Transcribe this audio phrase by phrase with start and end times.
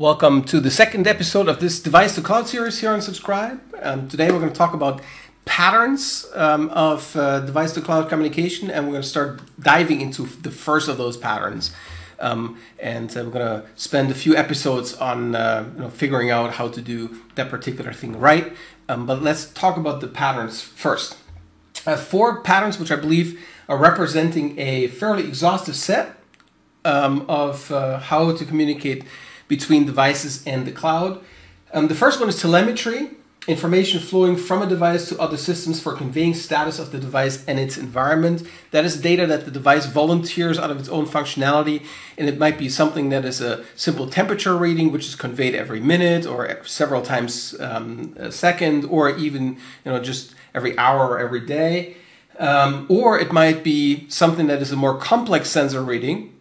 [0.00, 3.60] Welcome to the second episode of this Device to Cloud series here on Subscribe.
[3.82, 5.02] Um, today we're going to talk about
[5.44, 10.22] patterns um, of uh, device to cloud communication, and we're going to start diving into
[10.22, 11.74] the first of those patterns.
[12.18, 16.30] Um, and uh, we're going to spend a few episodes on uh, you know, figuring
[16.30, 18.54] out how to do that particular thing right.
[18.88, 21.18] Um, but let's talk about the patterns first.
[21.84, 23.38] Uh, four patterns, which I believe
[23.68, 26.16] are representing a fairly exhaustive set
[26.86, 29.04] um, of uh, how to communicate
[29.50, 31.20] between devices and the cloud.
[31.74, 33.10] Um, the first one is telemetry,
[33.48, 37.58] information flowing from a device to other systems for conveying status of the device and
[37.58, 38.46] its environment.
[38.70, 41.84] That is data that the device volunteers out of its own functionality,
[42.16, 45.80] and it might be something that is a simple temperature reading, which is conveyed every
[45.80, 51.18] minute or several times um, a second, or even you know just every hour or
[51.18, 51.96] every day.
[52.38, 56.32] Um, or it might be something that is a more complex sensor reading,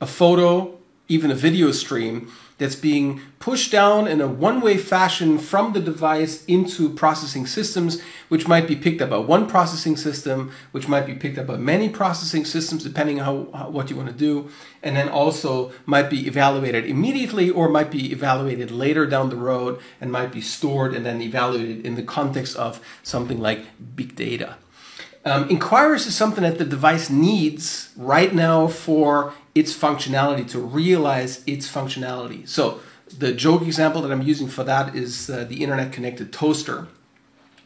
[0.00, 0.78] a photo,
[1.08, 5.80] even a video stream that's being pushed down in a one way fashion from the
[5.80, 11.06] device into processing systems, which might be picked up by one processing system, which might
[11.06, 14.48] be picked up by many processing systems, depending on how, what you want to do,
[14.82, 19.80] and then also might be evaluated immediately or might be evaluated later down the road
[20.00, 23.66] and might be stored and then evaluated in the context of something like
[23.96, 24.56] big data.
[25.24, 31.42] Um, inquiries is something that the device needs right now for its functionality, to realize
[31.46, 32.48] its functionality.
[32.48, 32.80] So,
[33.18, 36.88] the joke example that I'm using for that is uh, the internet connected toaster,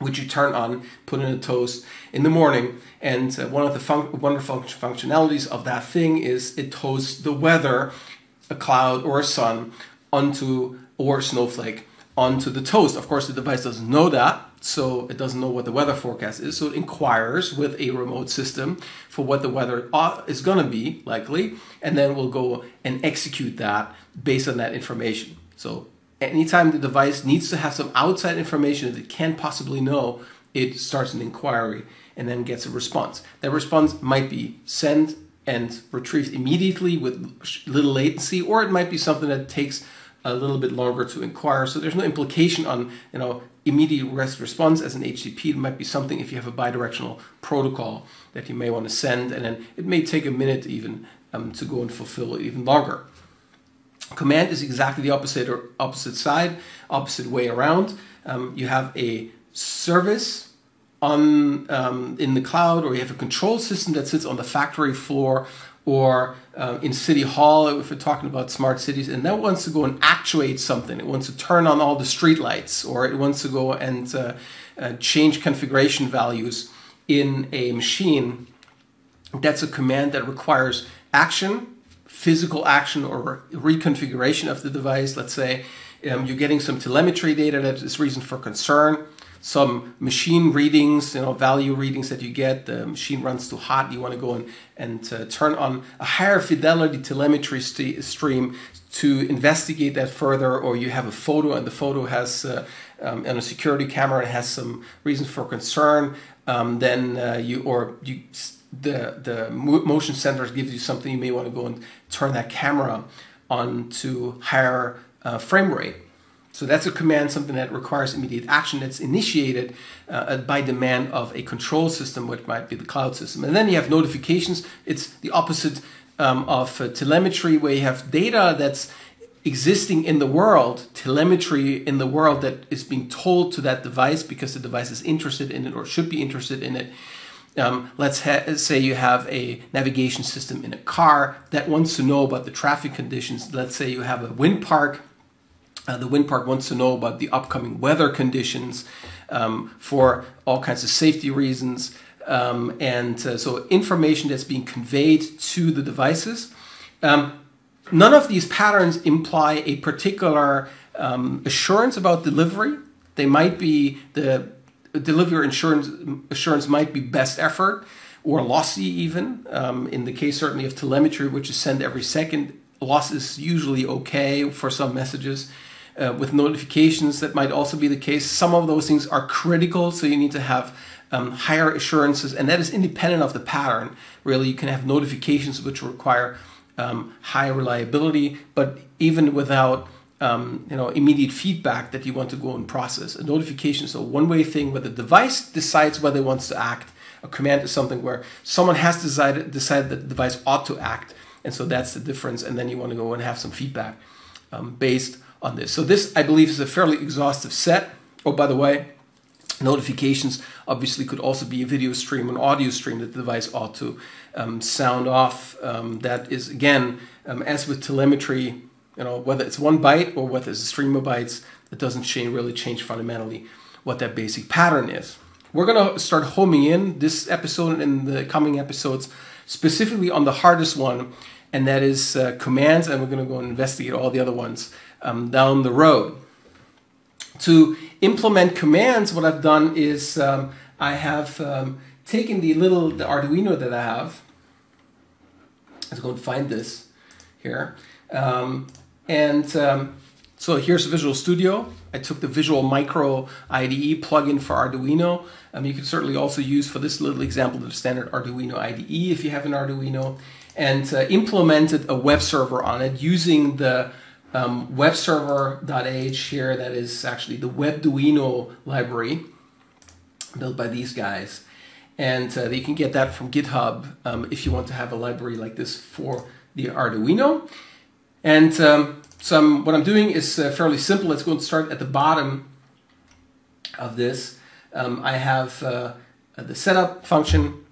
[0.01, 2.81] which you turn on, put in a toast in the morning.
[3.01, 7.33] And uh, one of the fun- wonderful functionalities of that thing is it toasts the
[7.33, 7.93] weather,
[8.51, 9.73] a cloud or a sun,
[10.13, 12.97] onto, or a snowflake, onto the toast.
[12.97, 16.41] Of course, the device doesn't know that so it doesn't know what the weather forecast
[16.41, 16.57] is.
[16.57, 18.77] So it inquires with a remote system
[19.09, 23.05] for what the weather uh, is going to be likely, and then we'll go and
[23.05, 25.37] execute that based on that information.
[25.57, 25.87] So
[26.21, 30.25] anytime the device needs to have some outside information that it can't possibly know,
[30.55, 31.85] it starts an inquiry
[32.17, 33.23] and then gets a response.
[33.43, 38.99] That response might be sent and retrieved immediately with little latency, or it might be
[38.99, 39.87] something that takes
[40.33, 41.67] a little bit longer to inquire.
[41.67, 45.51] So there's no implication on you know immediate REST response as an HTTP.
[45.51, 48.95] It might be something if you have a bidirectional protocol that you may want to
[48.95, 52.65] send, and then it may take a minute even um, to go and fulfill even
[52.65, 53.05] longer.
[54.15, 56.59] Command is exactly the opposite or opposite side,
[56.89, 57.99] opposite way around.
[58.25, 60.53] Um, you have a service
[61.03, 64.45] on um, in the cloud, or you have a control system that sits on the
[64.45, 65.47] factory floor
[65.87, 69.71] or uh, in City Hall, if we're talking about smart cities, and that wants to
[69.71, 70.99] go and actuate something.
[70.99, 74.13] It wants to turn on all the street lights, or it wants to go and
[74.13, 74.35] uh,
[74.77, 76.73] uh, change configuration values
[77.07, 78.49] in a machine.
[79.33, 81.69] That's a command that requires action,
[82.05, 85.17] physical action, or reconfiguration of the device.
[85.17, 85.67] Let's say
[86.11, 89.07] um, you're getting some telemetry data that is reason for concern
[89.47, 92.67] some machine readings, you know, value readings that you get.
[92.67, 93.93] The machine runs too hot.
[93.93, 98.57] You want to go and, and uh, turn on a higher fidelity telemetry st- stream
[98.95, 102.67] to investigate that further, or you have a photo and the photo has uh,
[103.01, 106.17] um, and a security camera and has some reasons for concern.
[106.49, 108.23] Um, then uh, you or you
[108.73, 112.51] the the motion sensor gives you something you may want to go and turn that
[112.51, 113.05] camera
[113.49, 115.95] on to higher uh, frame rate
[116.57, 119.77] so that's a command, something that requires immediate action that's initiated
[120.09, 123.45] uh, by demand of a control system, which might be the cloud system.
[123.45, 124.67] And then you have notifications.
[124.87, 125.83] It's the opposite
[126.19, 128.91] um, of uh, telemetry, where you have data that's
[129.45, 134.23] existing in the world, telemetry in the world that is being told to that device
[134.23, 136.91] because the device is interested in it or should be interested in it.
[137.59, 142.03] Um, let's ha- say you have a navigation system in a car that wants to
[142.03, 143.53] know about the traffic conditions.
[143.53, 145.03] Let's say you have a wind park
[145.89, 148.85] uh, the wind park wants to know about the upcoming weather conditions
[149.29, 151.97] um, for all kinds of safety reasons.
[152.27, 156.53] Um, and uh, so, information that's being conveyed to the devices.
[157.03, 157.45] Um,
[157.93, 162.79] none of these patterns imply a particular um, assurance about delivery.
[163.15, 164.49] They might be the
[164.93, 165.89] delivery assurance,
[166.31, 167.87] assurance might be best effort
[168.25, 169.47] or lossy, even.
[169.51, 173.87] Um, in the case, certainly, of telemetry, which is sent every second, loss is usually
[173.87, 175.51] okay for some messages
[175.99, 178.31] uh, with notifications, that might also be the case.
[178.31, 180.77] Some of those things are critical, so you need to have
[181.13, 183.97] um, higher assurances, and that is independent of the pattern.
[184.25, 186.37] Really, you can have notifications which require
[186.79, 189.89] um, high reliability, but even without
[190.21, 193.17] um, you know immediate feedback that you want to go and process.
[193.17, 196.93] A notification is a one-way thing where the device decides whether it wants to act.
[197.23, 201.15] A command is something where someone has decided decided that the device ought to act,
[201.45, 202.43] and so that's the difference.
[202.43, 203.97] And then you want to go and have some feedback
[204.53, 205.71] um, based on this.
[205.73, 207.91] So this, I believe, is a fairly exhaustive set.
[208.25, 208.89] Oh, by the way,
[209.61, 213.75] notifications obviously could also be a video stream, an audio stream that the device ought
[213.77, 213.99] to
[214.35, 215.57] um, sound off.
[215.63, 218.63] Um, that is, again, um, as with telemetry,
[218.97, 222.03] you know, whether it's one byte or whether it's a stream of bytes, it doesn't
[222.03, 223.47] change, really change fundamentally
[223.85, 225.17] what that basic pattern is.
[225.53, 229.09] We're going to start homing in this episode and in the coming episodes
[229.47, 231.13] specifically on the hardest one,
[231.53, 234.33] and that is uh, commands, and we're going to go and investigate all the other
[234.33, 236.17] ones um, down the road.
[237.41, 243.05] To implement commands, what I've done is um, I have um, taken the little the
[243.05, 244.23] Arduino that I have.
[245.91, 246.89] Let's go and find this
[247.43, 247.77] here.
[248.11, 248.67] Um,
[249.09, 249.97] and um,
[250.37, 251.73] so here's Visual Studio.
[251.95, 255.25] I took the Visual Micro IDE plugin for Arduino.
[255.55, 259.25] Um, you can certainly also use for this little example the standard Arduino IDE if
[259.25, 260.19] you have an Arduino,
[260.57, 263.93] and uh, implemented a web server on it using the
[264.35, 266.57] um, webserver.h here.
[266.57, 269.21] That is actually the WebDuino library
[270.39, 271.45] built by these guys,
[271.99, 274.97] and uh, you can get that from GitHub um, if you want to have a
[274.97, 277.49] library like this for the Arduino.
[278.25, 281.09] And um, so what I'm doing is uh, fairly simple.
[281.09, 282.49] Let's go and start at the bottom
[283.79, 284.39] of this.
[284.73, 285.95] Um, I have uh,
[286.37, 287.65] the setup function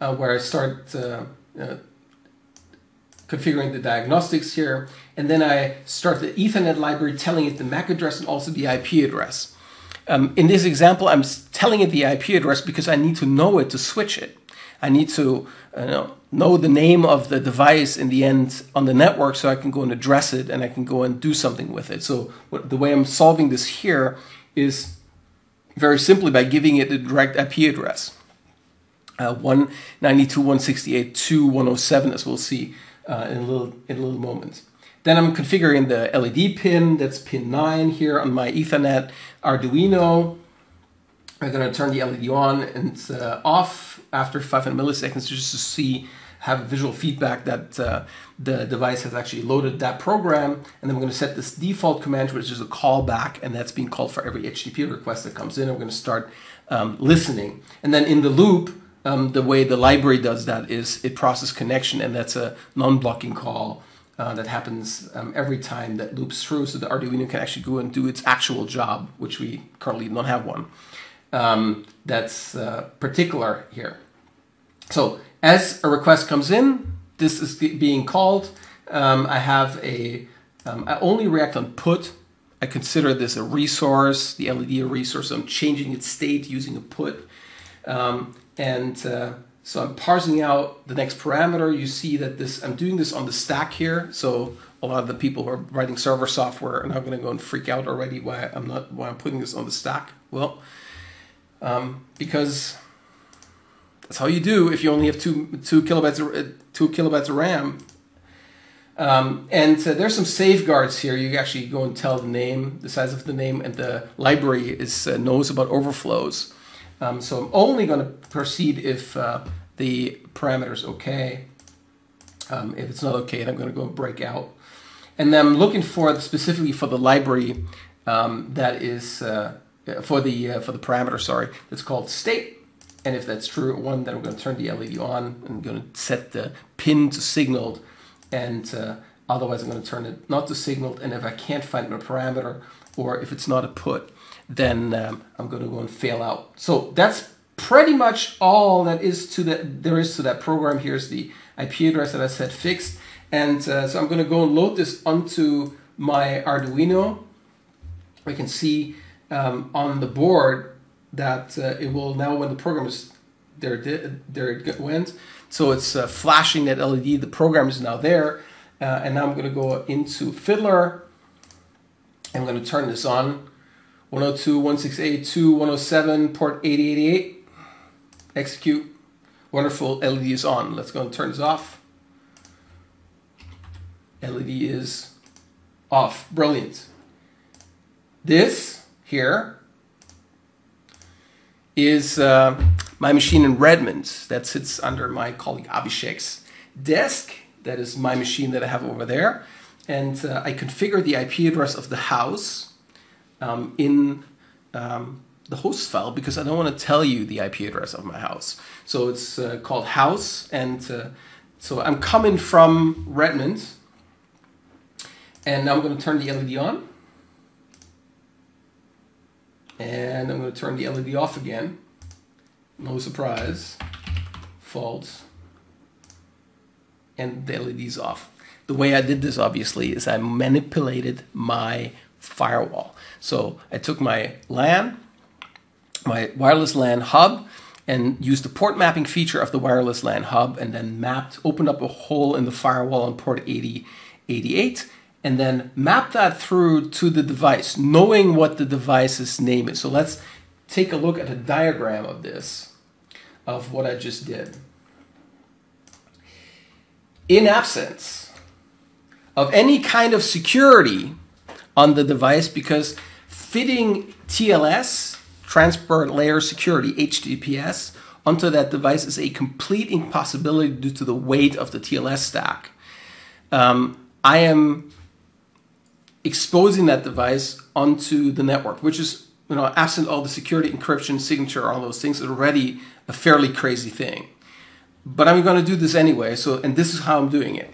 [0.00, 1.24] uh, where I start uh,
[1.60, 1.76] uh,
[3.28, 4.88] configuring the diagnostics here.
[5.16, 8.66] And then I start the Ethernet library telling it the MAC address and also the
[8.66, 9.54] IP address.
[10.08, 13.58] Um, in this example, I'm telling it the IP address because I need to know
[13.58, 14.38] it to switch it.
[14.80, 18.94] I need to uh, know the name of the device in the end on the
[18.94, 21.72] network so I can go and address it and I can go and do something
[21.72, 22.04] with it.
[22.04, 24.16] So what, the way I'm solving this here
[24.54, 24.94] is
[25.76, 28.16] very simply by giving it a direct IP address.
[29.18, 32.74] Uh, 192.168.2.107 as we'll see
[33.06, 34.62] uh, in, a little, in a little moment.
[35.04, 39.10] Then I'm configuring the LED pin, that's pin 9 here on my Ethernet
[39.44, 40.38] Arduino.
[41.40, 45.58] I'm going to turn the LED on and uh, off after 500 milliseconds just to
[45.58, 46.08] see,
[46.40, 48.04] have visual feedback that uh,
[48.38, 50.62] the device has actually loaded that program.
[50.80, 53.72] And then we're going to set this default command, which is a callback, and that's
[53.72, 55.68] being called for every HTTP request that comes in.
[55.68, 56.30] I'm going to start
[56.68, 57.62] um, listening.
[57.82, 58.70] And then in the loop,
[59.06, 63.34] um, the way the library does that is it processes connection, and that's a non-blocking
[63.34, 63.84] call
[64.18, 67.78] uh, that happens um, every time that loops through, so the Arduino can actually go
[67.78, 70.66] and do its actual job, which we currently don't have one.
[71.32, 73.98] Um, that's uh, particular here.
[74.90, 78.50] So as a request comes in, this is being called.
[78.90, 80.26] Um, I have a,
[80.64, 82.12] um, I only react on put.
[82.60, 85.30] I consider this a resource, the LED a resource.
[85.30, 87.28] I'm changing its state using a put.
[87.86, 91.76] Um, and uh, so I'm parsing out the next parameter.
[91.76, 94.08] You see that this, I'm doing this on the stack here.
[94.12, 97.18] So a lot of the people who are writing server software are now going to
[97.18, 100.12] go and freak out already why I'm not, why I'm putting this on the stack.
[100.30, 100.62] Well,
[101.62, 102.76] um, because
[104.02, 107.36] that's how you do if you only have two, two kilobytes, of, two kilobytes of
[107.36, 107.78] RAM.
[108.98, 111.16] Um, and uh, there's some safeguards here.
[111.16, 114.70] You actually go and tell the name, the size of the name, and the library
[114.70, 116.54] is uh, knows about overflows.
[117.00, 119.44] Um, so I'm only going to proceed if uh,
[119.76, 121.46] the parameter is okay.
[122.50, 124.50] Um, if it's not okay, then I'm going to go break out.
[125.18, 127.64] And then I'm looking for specifically for the library
[128.06, 129.54] um, that is uh,
[130.02, 131.20] for the uh, for the parameter.
[131.20, 132.58] Sorry, that's called state.
[133.04, 135.42] And if that's true, one, then I'm going to turn the LED on.
[135.48, 137.80] I'm going to set the pin to signaled,
[138.32, 138.96] and uh,
[139.28, 141.00] otherwise I'm going to turn it not to signaled.
[141.00, 142.62] And if I can't find my parameter,
[142.96, 144.10] or if it's not a put,
[144.48, 146.52] then um, I'm going to go and fail out.
[146.56, 150.78] So that's pretty much all that is to that there is to that program.
[150.78, 152.98] Here's the IP address that I set fixed.
[153.32, 157.24] And uh, so I'm going to go and load this onto my Arduino.
[158.24, 158.96] We can see
[159.30, 160.76] um, on the board
[161.12, 163.12] that uh, it will now when the program is
[163.58, 165.14] there, there it went.
[165.48, 167.20] So it's uh, flashing that LED.
[167.20, 168.42] The program is now there.
[168.80, 171.02] Uh, and now I'm going to go into Fiddler.
[172.34, 173.48] I'm going to turn this on.
[174.16, 177.46] 102.168.2.107, port 8088.
[178.34, 178.96] Execute.
[179.52, 179.98] Wonderful.
[179.98, 180.74] LED is on.
[180.74, 181.82] Let's go and turn this off.
[184.22, 185.10] LED is
[185.90, 186.30] off.
[186.30, 186.86] Brilliant.
[188.24, 189.58] This here
[191.76, 192.58] is uh,
[192.98, 196.42] my machine in Redmond that sits under my colleague Abhishek's
[196.82, 197.34] desk.
[197.64, 199.44] That is my machine that I have over there.
[199.86, 202.72] And uh, I configure the IP address of the house
[203.40, 204.24] um, in
[204.74, 208.04] um, the host file because I don't want to tell you the IP address of
[208.04, 208.60] my house.
[208.84, 211.08] So it's uh, called house, and uh,
[211.58, 213.64] so I'm coming from Redmond,
[215.44, 216.88] and now I'm going to turn the LED on.
[219.78, 221.78] And I'm going to turn the LED off again.
[222.78, 223.76] No surprise.
[224.60, 225.24] False.
[227.18, 228.30] And the LED's off.
[228.66, 231.92] The way I did this, obviously, is I manipulated my
[232.26, 232.94] firewall.
[233.20, 234.98] So I took my LAN,
[236.04, 237.46] my wireless LAN hub,
[237.88, 241.68] and used the port mapping feature of the wireless LAN hub, and then mapped, opened
[241.68, 244.90] up a hole in the firewall on port 8088,
[245.22, 249.80] and then map that through to the device, knowing what the device's name is.
[249.80, 250.20] So let's
[250.68, 252.72] take a look at a diagram of this,
[253.46, 254.56] of what I just did.
[257.28, 258.32] In absence
[259.36, 261.14] of any kind of security
[261.76, 262.96] on the device, because
[263.28, 271.04] fitting TLS, Transport Layer Security, HTTPS, onto that device is a complete impossibility due to
[271.04, 272.70] the weight of the TLS stack.
[273.52, 274.90] Um, I am
[276.24, 281.20] exposing that device onto the network, which is, you know, absent all the security, encryption,
[281.20, 284.28] signature, all those things, already a fairly crazy thing.
[285.04, 286.34] But I'm going to do this anyway.
[286.34, 287.72] So, and this is how I'm doing it.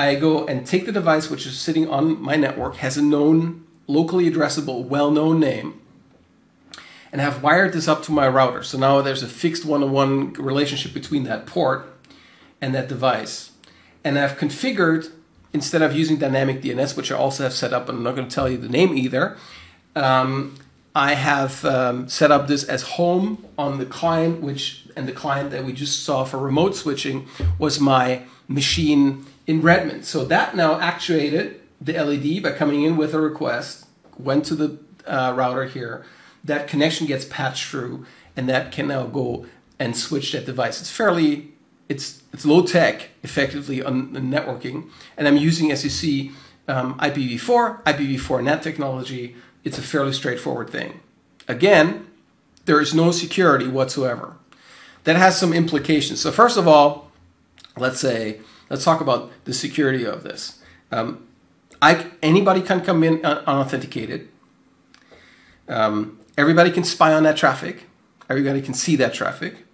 [0.00, 3.66] I go and take the device which is sitting on my network, has a known,
[3.86, 5.80] locally addressable, well-known name,
[7.12, 8.62] and have wired this up to my router.
[8.62, 11.86] So now there's a fixed one-on-one relationship between that port
[12.60, 13.52] and that device.
[14.02, 15.10] And I've configured
[15.52, 18.28] instead of using dynamic DNS, which I also have set up, and I'm not going
[18.28, 19.36] to tell you the name either,
[19.96, 20.56] um,
[20.94, 25.50] I have um, set up this as home on the client, which and the client
[25.50, 27.28] that we just saw for remote switching
[27.58, 30.04] was my machine in Redmond.
[30.04, 33.84] So that now actuated the LED by coming in with a request,
[34.16, 36.04] went to the uh, router here.
[36.44, 40.80] That connection gets patched through, and that can now go and switch that device.
[40.80, 41.48] It's fairly
[41.88, 46.30] it's it's low tech, effectively on the networking, and I'm using, as you see,
[46.68, 49.34] um, IPv4, IPv4 NAT technology.
[49.64, 51.00] It's a fairly straightforward thing.
[51.48, 52.06] Again,
[52.66, 54.36] there is no security whatsoever.
[55.02, 56.20] That has some implications.
[56.20, 57.10] So first of all,
[57.76, 58.40] let's say
[58.70, 60.62] let's talk about the security of this.
[60.90, 61.26] Um,
[61.82, 64.28] I, anybody can come in unauthenticated.
[65.68, 67.84] Um, everybody can spy on that traffic.
[68.28, 69.66] Everybody can see that traffic.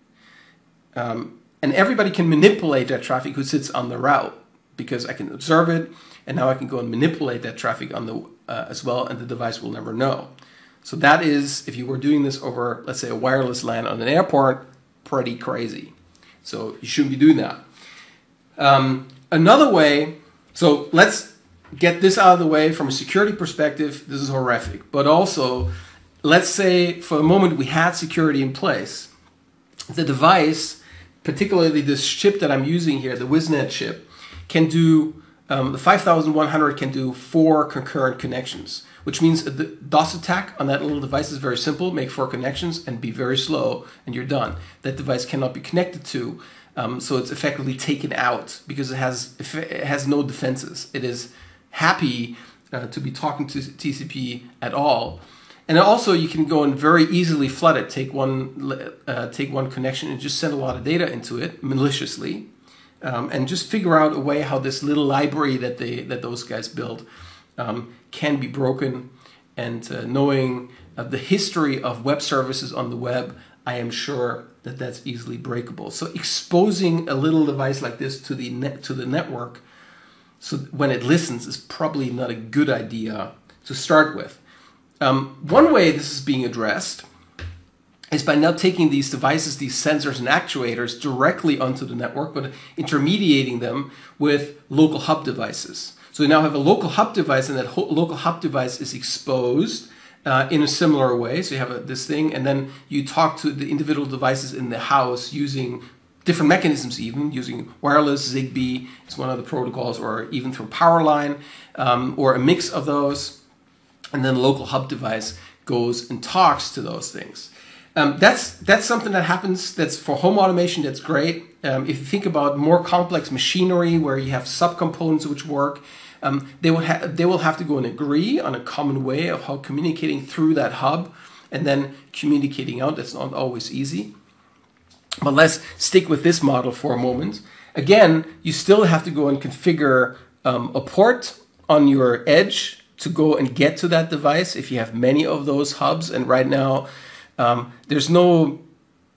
[0.95, 4.43] Um, and everybody can manipulate that traffic who sits on the route
[4.77, 5.91] because I can observe it
[6.27, 9.19] and now I can go and manipulate that traffic on the uh, as well and
[9.19, 10.29] the device will never know.
[10.83, 14.01] So that is if you were doing this over let's say a wireless LAN on
[14.01, 14.69] an airport,
[15.05, 15.93] pretty crazy.
[16.43, 17.59] So you shouldn't be doing that.
[18.59, 20.17] Um, another way,
[20.55, 21.35] so let's
[21.77, 24.05] get this out of the way from a security perspective.
[24.09, 25.71] This is horrific, but also
[26.23, 29.13] let's say for a moment we had security in place.
[29.89, 30.83] The device
[31.27, 34.09] particularly this chip that I'm using here, the WIZnet chip,
[34.47, 40.55] can do um, the 5100 can do four concurrent connections, which means the DOS attack
[40.59, 41.93] on that little device is very simple.
[41.93, 44.57] Make four connections and be very slow, and you're done.
[44.83, 46.41] That device cannot be connected to,
[46.77, 50.89] um, so it's effectively taken out because it has it has no defenses.
[50.93, 51.33] It is
[51.71, 52.37] happy
[52.73, 55.21] uh, to be talking to TCP at all.
[55.69, 57.91] And also, you can go and very easily flood it.
[57.91, 61.63] Take one, uh, take one connection, and just send a lot of data into it
[61.63, 62.47] maliciously,
[63.03, 66.45] um, and just figure out a way how this little library that they that those
[66.45, 67.05] guys build
[67.59, 69.11] um, can be broken.
[69.57, 74.45] And uh, knowing uh, the history of web services on the web, I am sure
[74.67, 75.93] that that's easily breakable.
[75.93, 79.61] So exposing a little device like this to the net to the network,
[80.41, 83.31] so when it listens, is probably not a good idea
[83.65, 84.41] to start with.
[85.01, 87.05] Um, one way this is being addressed
[88.11, 92.53] is by now taking these devices, these sensors and actuators directly onto the network, but
[92.77, 95.93] intermediating them with local hub devices.
[96.11, 99.91] So we now have a local hub device, and that local hub device is exposed
[100.27, 101.41] uh, in a similar way.
[101.41, 104.69] So you have a, this thing, and then you talk to the individual devices in
[104.69, 105.83] the house using
[106.27, 111.39] different mechanisms, even using wireless, ZigBee is one of the protocols, or even through Powerline,
[111.77, 113.41] um, or a mix of those
[114.13, 117.51] and then the local hub device goes and talks to those things.
[117.95, 119.75] Um, that's that's something that happens.
[119.75, 120.83] That's for home automation.
[120.83, 121.45] That's great.
[121.65, 125.83] Um, if you think about more complex machinery where you have subcomponents which work,
[126.23, 129.29] um, they will ha- they will have to go and agree on a common way
[129.29, 131.13] of how communicating through that hub
[131.51, 132.97] and then communicating out.
[132.97, 134.15] That's not always easy.
[135.23, 137.41] But let's stick with this model for a moment.
[137.75, 143.09] Again, you still have to go and configure um, a port on your edge to
[143.09, 146.11] go and get to that device if you have many of those hubs.
[146.11, 146.89] And right now,
[147.39, 148.61] um, there's no,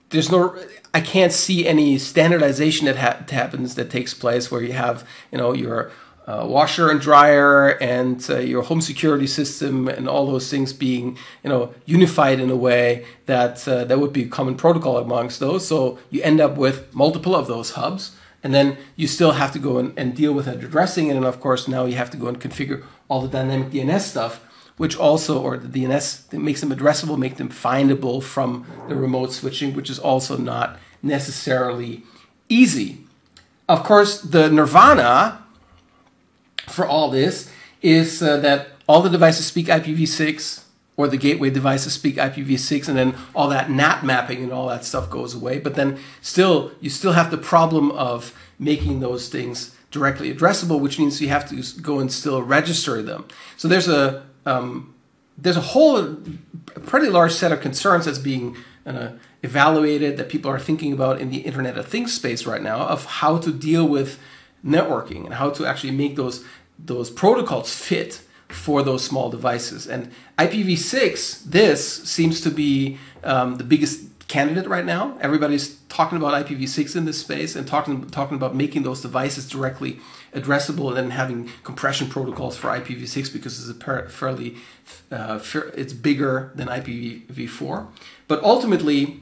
[0.10, 0.58] there's no,
[0.94, 5.38] I can't see any standardization that ha- happens that takes place where you have, you
[5.38, 5.92] know, your
[6.30, 11.18] uh, washer and dryer and uh, your home security system and all those things being
[11.44, 15.40] you know unified in a way that uh, that would be a common protocol amongst
[15.40, 15.68] those.
[15.68, 19.60] So you end up with multiple of those hubs and then you still have to
[19.60, 21.16] go and, and deal with it addressing it.
[21.16, 24.46] And of course now you have to go and configure all the dynamic DNS stuff
[24.78, 29.32] which also or the DNS that makes them addressable make them findable from the remote
[29.34, 32.04] switching which is also not necessarily
[32.50, 33.00] easy.
[33.68, 35.44] Of course the nirvana
[36.70, 40.64] for all this is uh, that all the devices speak IPv6
[40.98, 44.84] or the gateway devices speak IPv6 and then all that NAT mapping and all that
[44.84, 45.60] stuff goes away.
[45.60, 51.00] But then still, you still have the problem of making those things directly addressable, which
[51.00, 53.26] means you have to go and still register them.
[53.58, 54.94] So there's a um,
[55.38, 56.18] there's a whole
[56.86, 59.12] pretty large set of concerns that's being uh,
[59.42, 63.06] evaluated that people are thinking about in the Internet of Things space right now of
[63.06, 64.20] how to deal with
[64.66, 66.44] networking and how to actually make those
[66.78, 69.86] those protocols fit for those small devices.
[69.86, 75.18] And IPv6, this seems to be um, the biggest candidate right now.
[75.22, 80.00] Everybody's talking about IPv6 in this space and talking talking about making those devices directly
[80.34, 84.56] addressable and then having compression protocols for IPv6 because it's a fairly
[85.12, 85.40] uh,
[85.76, 87.88] it's bigger than IPv4.
[88.28, 89.22] But ultimately,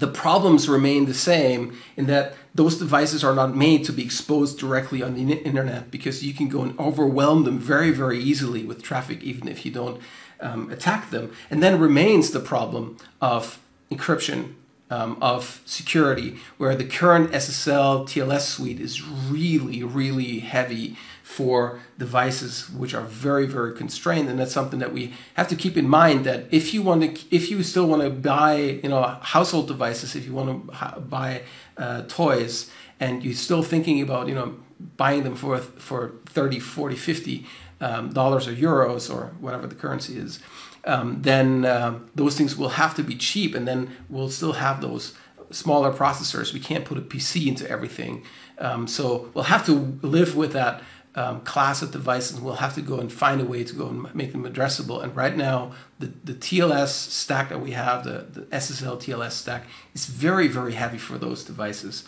[0.00, 4.58] the problems remain the same in that those devices are not made to be exposed
[4.58, 8.82] directly on the internet because you can go and overwhelm them very, very easily with
[8.82, 10.00] traffic, even if you don't
[10.40, 11.32] um, attack them.
[11.50, 14.54] And then remains the problem of encryption,
[14.90, 20.96] um, of security, where the current SSL TLS suite is really, really heavy
[21.28, 25.76] for devices which are very very constrained and that's something that we have to keep
[25.76, 29.02] in mind that if you want to if you still want to buy you know
[29.20, 31.42] household devices if you want to buy
[31.76, 34.58] uh, toys and you're still thinking about you know
[34.96, 37.46] buying them for for 30 40 50
[37.82, 40.40] um, dollars or euros or whatever the currency is
[40.86, 44.80] um, then um, those things will have to be cheap and then we'll still have
[44.80, 45.12] those
[45.50, 46.52] smaller processors.
[46.52, 48.24] We can't put a pc into everything.
[48.58, 50.82] Um, so we'll have to live with that
[51.18, 52.40] um, class of devices.
[52.40, 55.02] We'll have to go and find a way to go and make them addressable.
[55.02, 59.64] And right now, the, the TLS stack that we have, the, the SSL TLS stack,
[59.94, 62.04] is very, very heavy for those devices.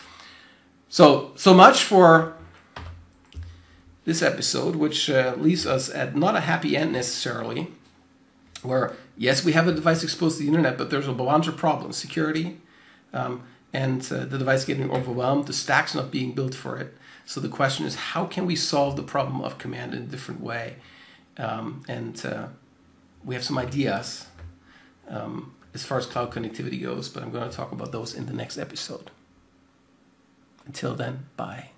[0.88, 2.36] So, so much for
[4.04, 7.66] this episode, which uh, leaves us at not a happy end necessarily,
[8.62, 11.56] where yes, we have a device exposed to the internet, but there's a bunch of
[11.56, 12.60] problems security,
[13.12, 16.96] um, and uh, the device getting overwhelmed, the stack's not being built for it.
[17.24, 20.40] So the question is, how can we solve the problem of command in a different
[20.40, 20.76] way?
[21.38, 22.48] Um, and uh,
[23.24, 24.26] we have some ideas
[25.08, 28.26] um, as far as cloud connectivity goes, but I'm going to talk about those in
[28.26, 29.10] the next episode.
[30.66, 31.70] Until then, bye.